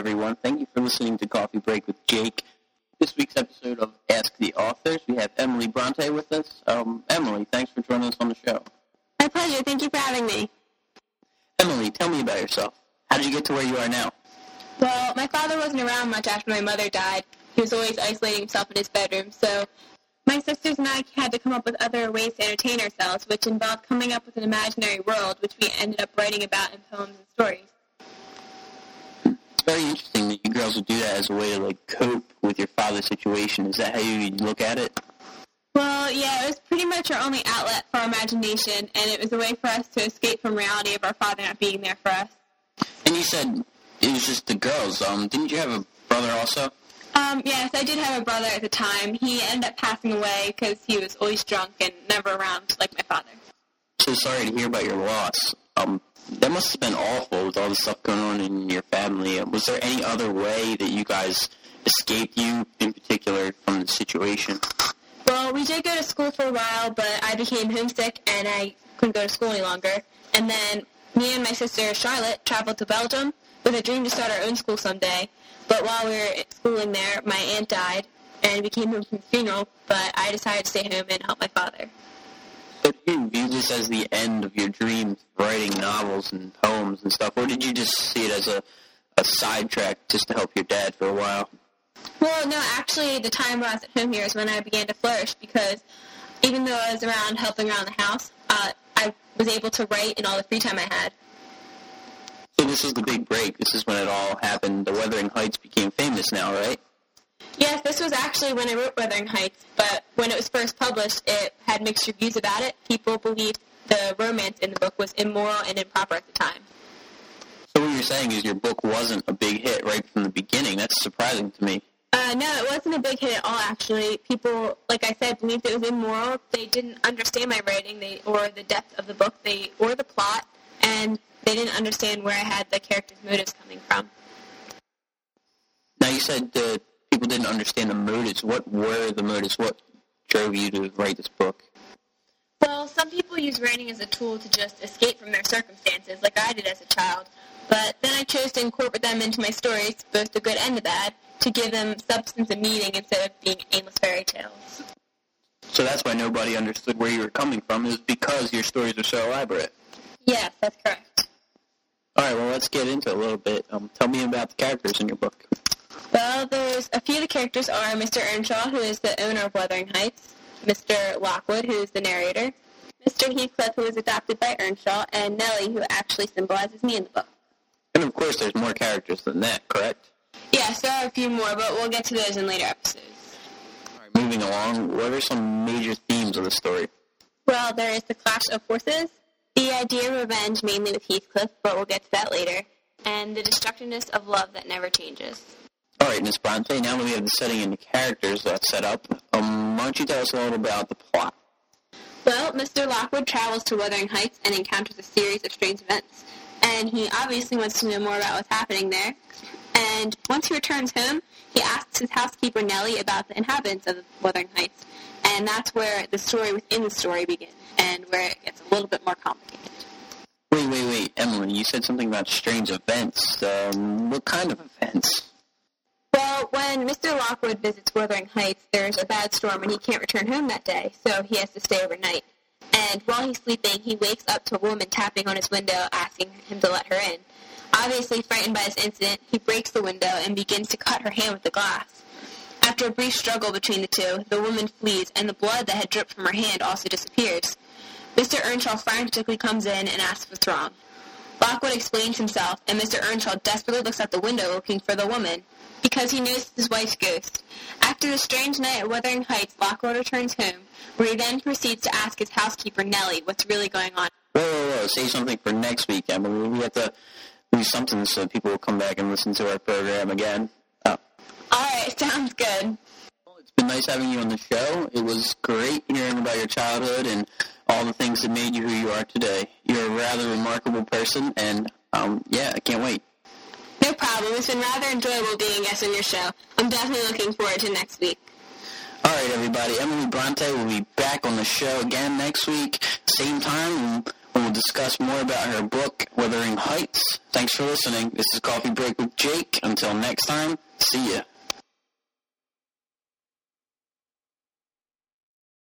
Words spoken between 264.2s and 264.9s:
Whoa, whoa, whoa,